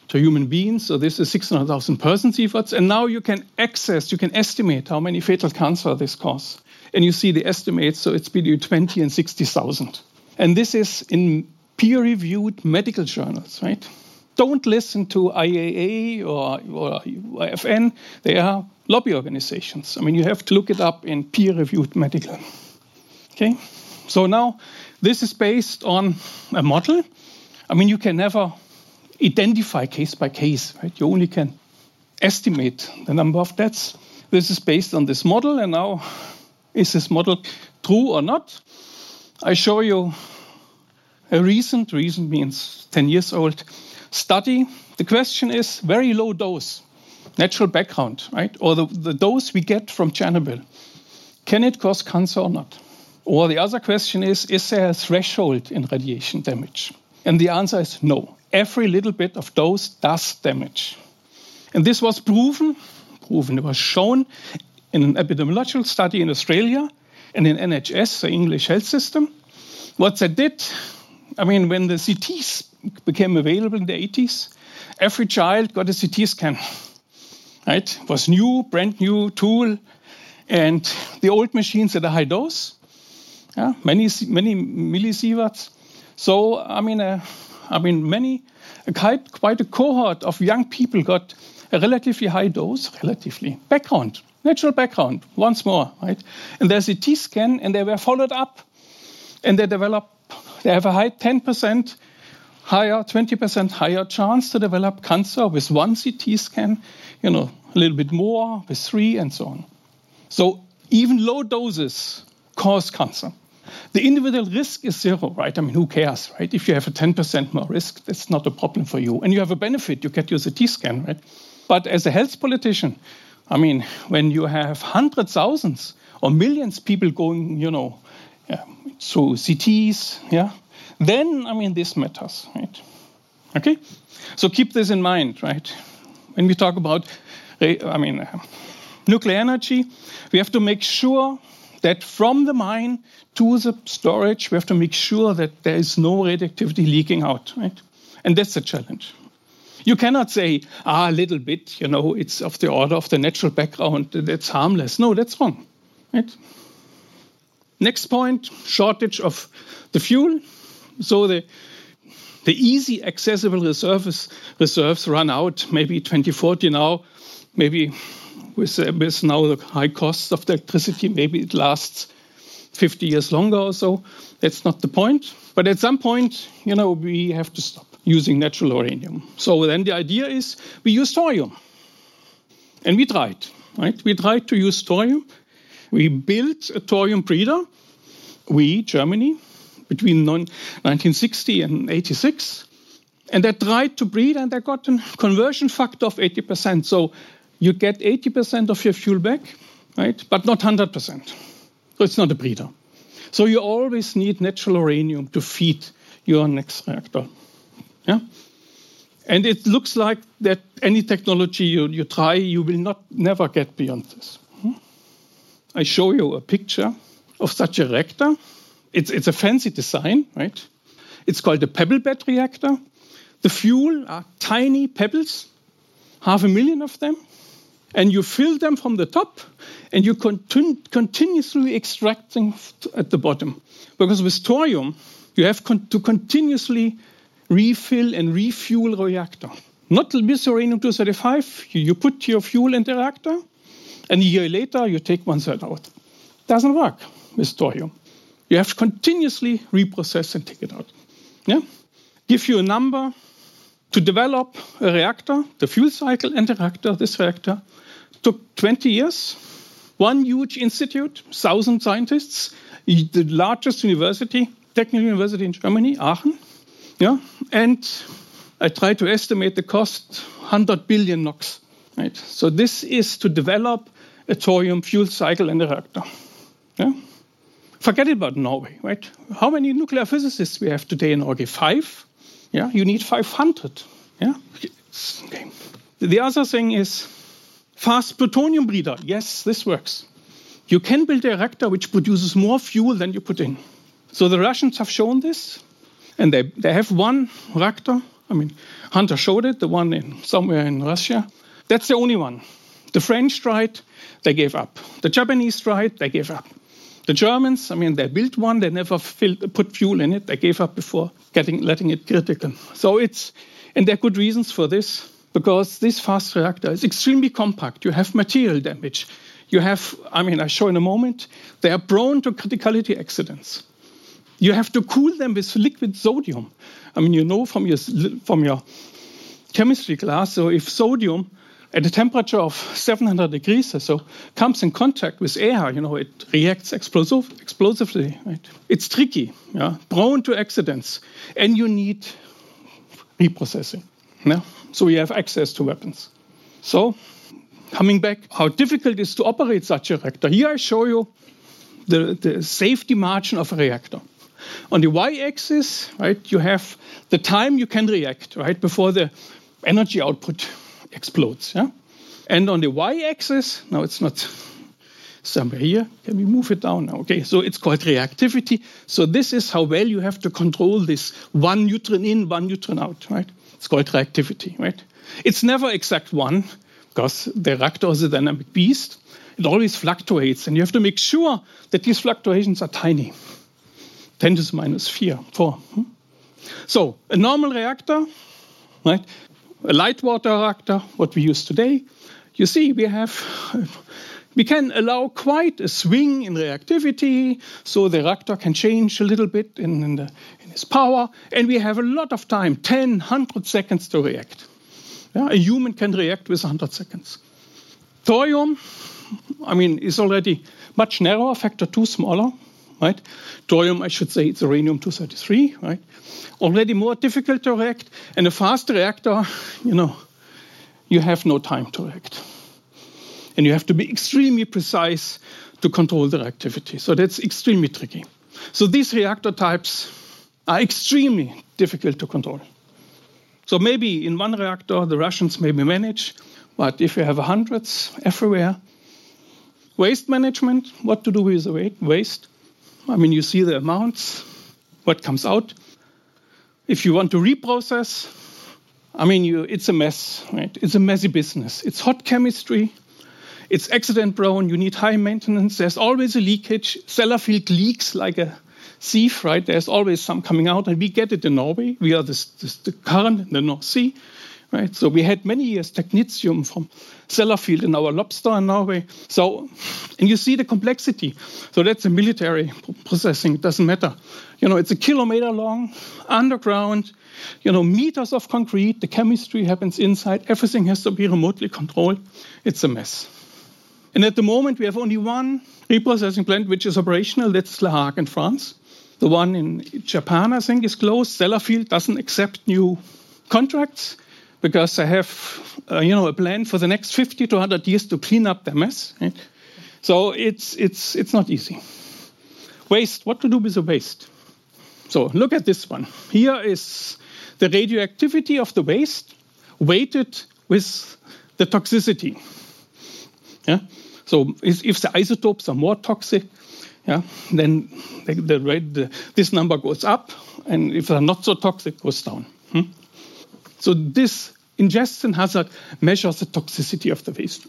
[0.09, 0.87] to human beings.
[0.87, 5.01] So this is 600,000 person sieverts, and now you can access, you can estimate how
[5.01, 6.61] many fatal cancer this causes,
[6.93, 8.01] and you see the estimates.
[8.01, 10.01] So it's between 20 and 60,000,
[10.39, 13.89] and this is in peer-reviewed medical journals, right?
[14.37, 17.93] Don't listen to IAA or, or FN.
[18.23, 19.97] They are lobby organizations.
[19.97, 22.39] I mean, you have to look it up in peer-reviewed medical.
[23.33, 23.57] Okay,
[24.09, 24.59] so now
[25.01, 26.17] this is based on
[26.53, 27.03] a model.
[27.71, 28.53] I mean, you can never
[29.23, 30.93] identify case by case, right?
[30.99, 31.59] You only can
[32.21, 33.97] estimate the number of deaths.
[34.31, 36.03] This is based on this model, and now
[36.73, 37.43] is this model
[37.83, 38.61] true or not?
[39.43, 40.13] I show you
[41.31, 43.63] a recent, recent means 10 years old
[44.11, 44.67] study.
[44.97, 46.83] The question is very low dose,
[47.39, 48.57] natural background, right?
[48.61, 50.65] Or the, the dose we get from Chernobyl.
[51.45, 52.79] Can it cause cancer or not?
[53.25, 56.93] Or the other question is Is there a threshold in radiation damage?
[57.25, 58.37] And the answer is no.
[58.53, 60.97] Every little bit of dose does damage.
[61.73, 62.77] And this was proven,
[63.27, 64.27] proven, it was shown
[64.93, 66.89] in an epidemiological study in Australia
[67.35, 69.29] and in NHS, the English health system.
[69.97, 70.63] What they did,
[71.37, 72.65] I mean, when the CTs
[73.05, 74.55] became available in the 80s,
[75.01, 76.59] every child got a CT scan.
[77.67, 77.99] Right?
[78.03, 79.79] It was new, brand new tool,
[80.49, 82.75] and the old machines at a high dose,
[83.57, 85.71] yeah, many many millisieverts.
[86.17, 87.21] So I mean, uh,
[87.71, 88.43] I mean, many
[88.95, 91.35] quite quite a cohort of young people got
[91.73, 95.23] a relatively high dose, relatively background, natural background.
[95.37, 96.23] Once more, right?
[96.61, 98.61] And there's a T scan, and they were followed up,
[99.43, 100.11] and they develop.
[100.63, 101.95] They have a high 10%
[102.63, 106.83] higher, 20% higher chance to develop cancer with one CT scan,
[107.23, 109.65] you know, a little bit more with three, and so on.
[110.31, 112.25] So even low doses
[112.57, 113.33] cause cancer.
[113.93, 115.57] The individual risk is zero, right?
[115.57, 116.53] I mean, who cares, right?
[116.53, 119.21] If you have a 10% more risk, that's not a problem for you.
[119.21, 121.19] And you have a benefit, you get your CT scan, right?
[121.69, 122.99] But as a health politician,
[123.49, 127.99] I mean, when you have hundreds, thousands, or millions people going, you know,
[128.49, 128.65] yeah,
[129.01, 130.51] through CTs, yeah,
[130.99, 132.81] then, I mean, this matters, right?
[133.57, 133.79] Okay?
[134.37, 135.69] So keep this in mind, right?
[136.35, 137.07] When we talk about,
[137.61, 138.39] I mean, uh,
[139.07, 139.85] nuclear energy,
[140.33, 141.39] we have to make sure
[141.85, 142.99] that from the mine
[143.35, 147.53] to the storage, we have to make sure that there is no radioactivity leaking out,
[147.59, 147.79] right?
[148.25, 149.15] And that's a challenge.
[149.85, 153.19] You cannot say, ah, a little bit, you know, it's of the order of the
[153.19, 154.99] natural background, that's harmless.
[154.99, 155.67] No, that's wrong,
[156.15, 156.35] right?
[157.81, 159.47] Next point shortage of
[159.93, 160.41] the fuel.
[161.01, 161.45] So the
[162.45, 167.05] the easy accessible reserves reserves run out maybe 2040 now,
[167.57, 167.93] maybe
[168.57, 172.09] with, with now the high costs of electricity, maybe it lasts
[172.73, 174.03] 50 years longer or so.
[174.41, 175.35] That's not the point.
[175.55, 179.23] But at some point, you know, we have to stop using natural uranium.
[179.37, 181.57] So then the idea is we use thorium.
[182.85, 183.47] And we tried,
[183.79, 184.03] right?
[184.05, 185.27] We tried to use thorium.
[185.91, 187.65] We built a thorium breeder.
[188.49, 189.39] We, Germany,
[189.89, 192.67] between 1960 and 86.
[193.33, 196.85] And they tried to breed and they got a conversion factor of 80%.
[196.85, 197.13] So
[197.65, 199.41] you get 80% of your fuel back,
[199.97, 200.23] right?
[200.29, 201.29] But not 100%.
[201.97, 202.69] So it's not a breeder.
[203.31, 205.87] So you always need natural uranium to feed
[206.27, 207.27] your next reactor.
[208.07, 208.21] Yeah?
[209.27, 213.77] And it looks like that any technology you, you try, you will not never get
[213.77, 214.39] beyond this.
[214.61, 214.73] Hmm?
[215.75, 216.95] I show you a picture
[217.41, 218.37] of such a reactor.
[218.93, 220.67] It's, it's a fancy design, right?
[221.27, 222.77] It's called a pebble bed reactor.
[223.41, 225.49] The fuel are tiny pebbles,
[226.21, 227.17] half a million of them,
[227.95, 229.41] and you fill them from the top,
[229.93, 232.55] and you continu continuously extracting
[232.97, 233.61] at the bottom.
[233.99, 234.95] Because with thorium,
[235.37, 236.99] you have con to continuously
[237.49, 239.51] refill and refuel reactor.
[239.91, 243.39] Not with uranium-235, you, you put your fuel in the reactor,
[244.11, 245.89] and a year later you take one third out.
[246.47, 246.99] Doesn't work
[247.37, 247.93] with thorium.
[248.49, 250.87] You have to continuously reprocess and take it out.
[251.47, 251.61] Yeah?
[252.27, 253.13] Give you a number
[253.95, 257.63] To develop a reactor, the fuel cycle and the reactor, this reactor,
[258.23, 259.37] took 20 years.
[259.97, 262.55] One huge institute, 1,000 scientists,
[262.87, 266.39] the largest university, technical university in Germany, Aachen.
[266.99, 267.19] Yeah,
[267.53, 267.87] and
[268.61, 271.45] I try to estimate the cost 100 billion NOK.
[271.97, 272.17] Right?
[272.17, 273.89] So this is to develop
[274.29, 276.03] a thorium fuel cycle and a reactor.
[276.77, 276.93] Yeah?
[277.79, 279.11] Forget about Norway, right?
[279.39, 281.45] How many nuclear physicists we have today in Norway?
[281.45, 282.05] Five.
[282.51, 283.83] Yeah, you need 500.
[284.21, 284.35] Yeah.
[285.25, 285.51] Okay.
[285.99, 287.07] The other thing is
[287.77, 288.97] fast plutonium breeder.
[289.03, 290.07] Yes, this works.
[290.69, 293.59] You can build a reactor which produces more fuel than you put in.
[294.13, 295.63] So the Russians have shown this,
[296.19, 298.01] and they, they have one reactor.
[298.31, 298.55] I mean,
[298.91, 301.27] Hunter showed it, the one in somewhere in Russia.
[301.69, 302.41] That's the only one.
[302.93, 303.81] The French tried,
[304.23, 304.79] they gave up.
[305.03, 306.47] The Japanese tried, they gave up.
[307.07, 310.37] The Germans, I mean, they built one, they never filled, put fuel in it, they
[310.37, 312.53] gave up before getting, letting it critical.
[312.73, 313.33] So it's,
[313.75, 317.85] and there are good reasons for this, because this fast reactor is extremely compact.
[317.85, 319.07] You have material damage.
[319.49, 321.27] You have, I mean, I show in a moment,
[321.61, 323.65] they are prone to criticality accidents.
[324.39, 326.51] You have to cool them with liquid sodium.
[326.97, 327.77] I mean, you know from your,
[328.25, 328.63] from your
[329.53, 331.31] chemistry class, so if sodium
[331.73, 334.03] at a temperature of 700 degrees or so
[334.37, 338.19] comes in contact with air, you know, it reacts explosive, explosively.
[338.25, 338.49] Right?
[338.69, 339.77] It's tricky, yeah?
[339.89, 341.01] prone to accidents,
[341.37, 342.07] and you need
[343.19, 343.83] reprocessing.
[344.25, 344.41] Yeah?
[344.75, 346.09] So we have access to weapons.
[346.61, 346.97] So,
[347.71, 350.29] coming back, how difficult it is to operate such a reactor.
[350.29, 351.07] Here I show you
[351.87, 354.01] the, the safety margin of a reactor.
[354.73, 356.77] On the y-axis, right, you have
[357.11, 359.13] the time you can react, right, before the
[359.65, 360.49] energy output
[360.91, 361.55] explodes.
[361.55, 361.69] Yeah?
[362.29, 364.29] And on the y-axis, now it's not
[365.23, 365.87] somewhere here.
[366.05, 366.97] Can we move it down now?
[366.97, 368.61] Okay, so it's called reactivity.
[368.89, 372.81] So this is how well you have to control this one neutron in, one neutron
[372.81, 373.31] out, right?
[373.65, 374.85] It's called reactivity, right?
[375.25, 376.45] It's never exact one
[376.91, 378.99] because the reactor is a dynamic beast.
[379.39, 383.15] It always fluctuates, and you have to make sure that these fluctuations are tiny.
[384.19, 385.19] 10 to the minus 4.
[385.33, 385.53] 4.
[385.53, 385.83] Hmm?
[386.67, 388.05] So, a normal reactor,
[388.85, 389.03] right?
[389.65, 391.85] a light water reactor, what we use today,
[392.35, 393.13] you see we have
[394.35, 399.27] we can allow quite a swing in reactivity, so the reactor can change a little
[399.27, 402.99] bit in, in, the, in its power, and we have a lot of time 10,
[402.99, 404.47] 100 seconds to react.
[405.15, 407.19] Yeah, a human can react with 100 seconds.
[408.05, 408.59] Thorium,
[409.47, 410.43] I mean, is already
[410.77, 412.33] much narrower, factor two smaller,
[412.81, 413.01] right?
[413.49, 415.81] Thorium, I should say, it's uranium 233, right?
[416.41, 419.25] Already more difficult to react, and a fast reactor,
[419.65, 419.97] you know,
[420.89, 422.23] you have no time to react.
[423.37, 425.19] And you have to be extremely precise
[425.61, 426.79] to control the reactivity.
[426.79, 428.05] So that's extremely tricky.
[428.53, 429.91] So these reactor types
[430.47, 432.41] are extremely difficult to control.
[433.47, 436.15] So maybe in one reactor the Russians maybe manage,
[436.57, 438.57] but if you have hundreds everywhere,
[439.77, 442.29] waste management, what to do with the waste?
[442.89, 444.23] I mean, you see the amounts,
[444.85, 445.55] what comes out.
[446.67, 448.07] If you want to reprocess,
[448.95, 450.57] I mean, you, it's a mess, right?
[450.61, 451.63] It's a messy business.
[451.63, 452.73] It's hot chemistry.
[453.55, 454.49] It's accident prone.
[454.49, 455.59] You need high maintenance.
[455.59, 456.77] There's always a leakage.
[456.87, 458.37] Sellafield leaks like a
[458.81, 459.47] sieve, right?
[459.47, 461.77] There's always some coming out, and we get it in Norway.
[461.79, 463.95] We are this, this, the current in the North Sea.
[464.51, 464.75] Right?
[464.75, 466.69] So we had many years technetium from
[467.07, 468.87] Sellafield in our lobster in Norway.
[469.07, 469.49] So,
[470.01, 471.15] and you see the complexity.
[471.53, 472.53] So that's a military
[472.85, 473.35] processing.
[473.35, 473.95] It doesn't matter.
[474.41, 475.73] You know, it's a kilometer long,
[476.09, 476.91] underground.
[477.43, 478.81] You know, meters of concrete.
[478.81, 480.25] The chemistry happens inside.
[480.29, 482.01] Everything has to be remotely controlled.
[482.45, 483.14] It's a mess.
[483.95, 487.31] And at the moment, we have only one reprocessing plant which is operational.
[487.31, 488.55] That's La Hague in France.
[488.99, 491.21] The one in Japan, I think, is closed.
[491.21, 492.79] Sellafield doesn't accept new
[493.29, 493.97] contracts
[494.41, 497.87] because they have, uh, you know, a plan for the next 50 to 100 years
[497.89, 498.95] to clean up the mess.
[499.01, 499.17] Right?
[499.83, 501.61] So it's, it's, it's not easy.
[502.69, 504.09] Waste, what to do with the waste?
[504.89, 505.87] So look at this one.
[506.11, 506.97] Here is
[507.39, 509.15] the radioactivity of the waste
[509.59, 510.97] weighted with
[511.37, 512.21] the toxicity.
[513.47, 513.61] Yeah?
[514.07, 516.25] So if, if the isotopes are more toxic,
[516.87, 517.03] yeah,
[517.33, 517.71] then
[518.05, 520.11] the, the, the, this number goes up,
[520.47, 522.27] and if they're not so toxic, goes down.
[522.53, 522.73] Hmm?
[523.59, 525.49] So this ingestion hazard
[525.81, 527.47] measures the toxicity of the waste.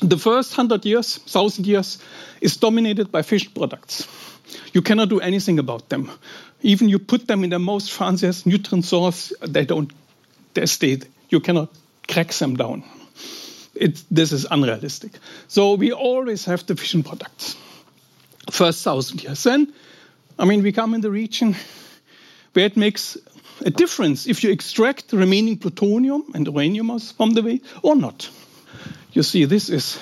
[0.00, 1.98] The first 100 years, 1000 years,
[2.40, 4.06] is dominated by fission products.
[4.72, 6.10] You cannot do anything about them.
[6.62, 9.92] Even you put them in the most fanciest neutron source, they don't,
[10.54, 11.00] they stay.
[11.28, 11.68] You cannot
[12.08, 12.84] crack them down.
[13.74, 15.12] It, this is unrealistic.
[15.48, 17.56] So we always have the fission products.
[18.50, 19.42] First thousand years.
[19.42, 19.72] Then,
[20.38, 21.54] I mean, we come in the region
[22.54, 23.16] where it makes
[23.64, 28.30] a difference if you extract the remaining plutonium and uranium from the waste or not.
[29.12, 29.98] You see, this is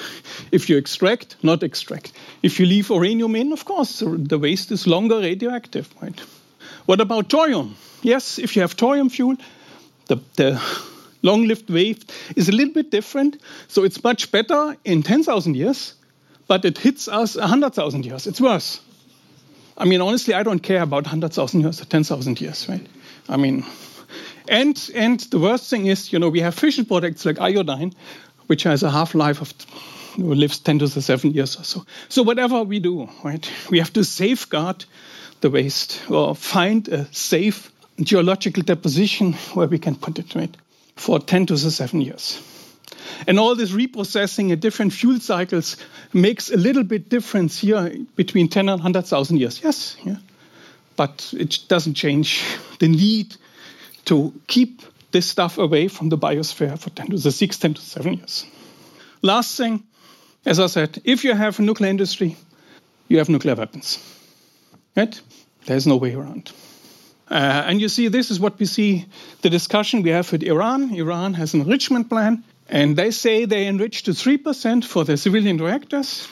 [0.53, 2.13] if you extract, not extract.
[2.43, 6.21] If you leave uranium in, of course, the waste is longer radioactive, right?
[6.87, 7.77] What about thorium?
[8.03, 9.37] Yes, if you have thorium fuel,
[10.07, 10.61] the, the
[11.23, 12.05] long-lived wave
[12.37, 13.41] is a little bit different.
[13.69, 15.95] So it's much better in 10,000 years,
[16.49, 18.27] but it hits us 100,000 years.
[18.27, 18.81] It's worse.
[19.79, 22.87] I mean, honestly, I don't care about 100,000 years or 10,000 years, right?
[23.29, 23.65] I mean,
[24.49, 27.93] and and the worst thing is, you know, we have fission products like iodine,
[28.47, 29.53] which has a half-life of
[30.17, 31.85] you know, lives 10 to the 7 years or so.
[32.09, 34.85] So whatever we do, right, we have to safeguard
[35.41, 40.57] the waste or find a safe geological deposition where we can put it, right,
[40.97, 42.43] for 10 to the 7 years.
[43.27, 45.77] And all this reprocessing at different fuel cycles
[46.13, 49.63] makes a little bit difference here between 10 and 100,000 years.
[49.63, 50.17] Yes, yeah.
[50.97, 52.45] But it doesn't change
[52.79, 53.37] the need
[54.07, 54.83] to keep
[55.13, 58.47] this stuff away from the biosphere for 10 to the 6, 10 to 7 years.
[59.23, 59.83] Last thing,
[60.45, 62.37] as I said, if you have a nuclear industry,
[63.09, 63.99] you have nuclear weapons.
[64.97, 65.21] Right?
[65.67, 66.53] There's no way around.
[67.29, 69.07] Uh, and you see, this is what we see
[69.43, 70.95] the discussion we have with Iran.
[70.95, 75.59] Iran has an enrichment plan, and they say they enrich to 3% for the civilian
[75.59, 76.29] reactors.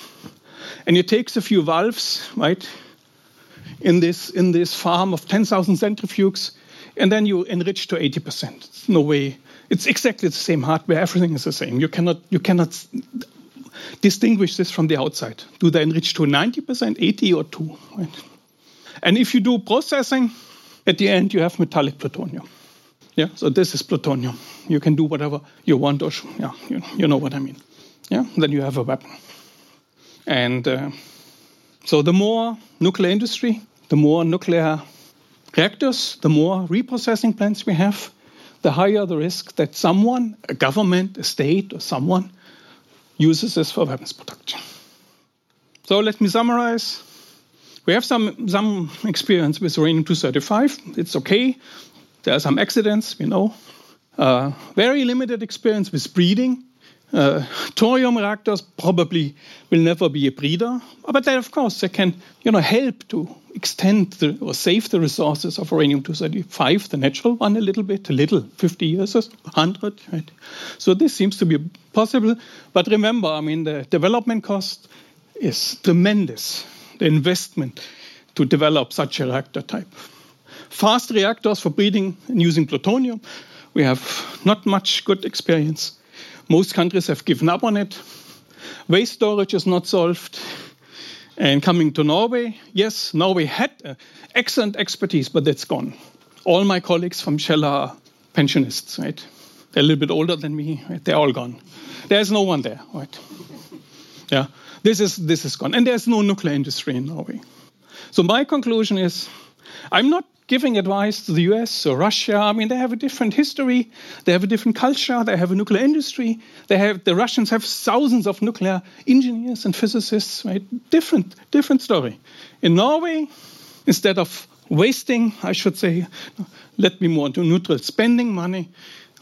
[0.87, 2.69] And it takes a few valves, right,
[3.81, 6.53] in this, in this farm of 10,000 centrifuges,
[6.97, 8.57] and then you enrich to 80%.
[8.57, 9.37] It's no way.
[9.71, 11.01] It's exactly the same hardware.
[11.01, 11.81] Everything is the same.
[11.81, 12.87] You cannot, you cannot
[14.01, 15.43] distinguish this from the outside.
[15.59, 17.79] Do they enrich to 90%, 80, or 2?
[17.99, 18.09] Right?
[19.03, 20.31] And if you do processing,
[20.87, 22.49] at the end you have metallic plutonium.
[23.17, 24.39] Yeah, so this is plutonium.
[24.69, 27.57] You can do whatever you want, or yeah, you, you know what I mean.
[28.11, 29.11] Yeah, then you have a weapon.
[30.27, 30.91] And uh,
[31.85, 34.83] so the more nuclear industry, the more nuclear
[35.57, 38.11] reactors, the more reprocessing plants we have,
[38.63, 42.31] the higher the risk that someone, a government, a state, or someone,
[43.17, 44.61] uses this for weapons production.
[45.85, 47.03] So let me summarize.
[47.87, 50.99] We have some, some experience with uranium 235.
[50.99, 51.57] It's okay.
[52.23, 53.55] There are some accidents, we know.
[54.17, 56.65] Uh, very limited experience with breeding.
[57.13, 57.45] Uh,
[57.77, 59.37] thorium reactors probably
[59.71, 63.29] will never be a breeder, but they, of course, they can, you know, help to
[63.55, 68.13] extend the, or save the resources of uranium-235, the natural one, a little bit, a
[68.13, 69.23] little, 50 years or
[69.53, 70.01] 100.
[70.13, 70.29] Right?
[70.79, 71.59] So this seems to be
[71.93, 72.35] possible.
[72.73, 74.89] But remember, I mean, the development cost
[75.37, 76.65] is tremendous.
[76.99, 77.81] The investment
[78.35, 79.89] to develop such a reactor type
[80.75, 83.21] fast reactors for breeding and using plutonium.
[83.75, 85.93] We have not much good experience.
[86.49, 87.99] Most countries have given up on it.
[88.89, 90.39] Waste storage is not solved.
[91.37, 93.97] And coming to Norway, yes, Norway had
[94.35, 95.95] excellent expertise, but that's gone.
[96.45, 97.97] All my colleagues from Kjeller are
[98.35, 99.27] pensionists, right?
[99.73, 100.85] They're a little bit older than me.
[100.89, 101.05] Right?
[101.05, 101.61] They're all gone.
[102.09, 103.19] There's no one there, right?
[104.31, 104.47] Yeah,
[104.85, 107.41] this is this is gone, and there's no nuclear industry in Norway.
[108.11, 109.29] So my conclusion is,
[109.91, 112.37] I'm not giving advice to the US or Russia.
[112.37, 113.91] I mean, they have a different history,
[114.25, 116.39] they have a different culture, they have a nuclear industry.
[116.67, 120.45] They have the Russians have thousands of nuclear engineers and physicists.
[120.45, 120.63] Right?
[120.91, 122.21] Different, different story.
[122.61, 123.27] In Norway,
[123.87, 126.07] instead of wasting, I should say,
[126.77, 128.69] let me more neutral, spending money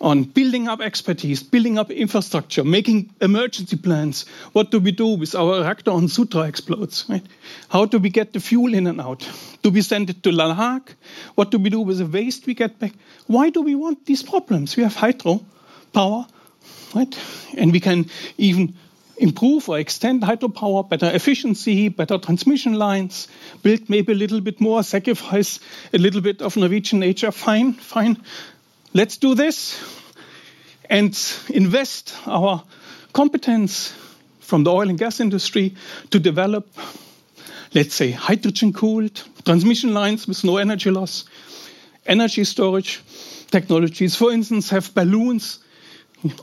[0.03, 4.27] on building up expertise, building up infrastructure, making emergency plans.
[4.53, 7.07] What do we do with our reactor on Sotra explodes?
[7.09, 7.25] Right?
[7.69, 9.27] How do we get the fuel in and out?
[9.63, 10.95] Do we send it to La Hague?
[11.37, 12.93] What do we do with the waste we get back?
[13.29, 14.77] Why do we want these problems?
[14.77, 15.41] We have hydro
[15.93, 16.27] power,
[16.95, 17.19] right?
[17.57, 18.75] And we can even
[19.19, 23.29] improve or extend hydropower, better efficiency, better transmission lines,
[23.63, 25.61] build maybe a little bit more, sacrifice
[25.93, 27.31] a little bit of Norwegian nature.
[27.31, 28.21] Fine, fine.
[28.95, 29.83] Let's do this
[30.91, 31.19] and
[31.49, 32.63] invest our
[33.15, 33.95] competence
[34.41, 35.75] from the oil and gas industry
[36.11, 36.69] to develop,
[37.73, 41.25] let's say, hydrogen cooled transmission lines with no energy loss,
[42.05, 43.01] energy storage
[43.51, 44.15] technologies.
[44.15, 45.61] For instance, have balloons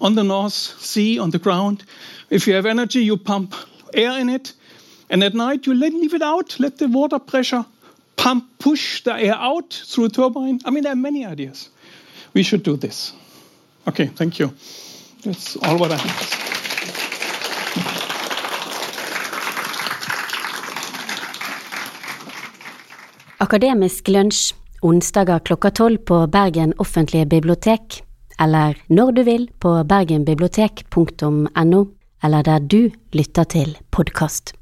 [0.02, 1.84] on the North Sea, on the ground.
[2.32, 3.54] If you have energy, you pump
[3.93, 4.54] air in it,
[5.12, 7.64] and at night you leave it out, let the water pressure
[8.16, 10.62] pump, push the air out through a turbine.
[10.66, 11.70] I mean, there are many ideas
[12.34, 13.14] we should do this.
[13.88, 14.54] Okay, thank you.
[15.24, 16.36] That's all what I have.
[23.40, 28.04] Akademisk lunsj onsdager klokka tolv på Bergen offentlige bibliotek,
[28.40, 31.86] eller når du vil på bergenbibliotek.no,
[32.24, 34.59] eller der du lytter til podkast.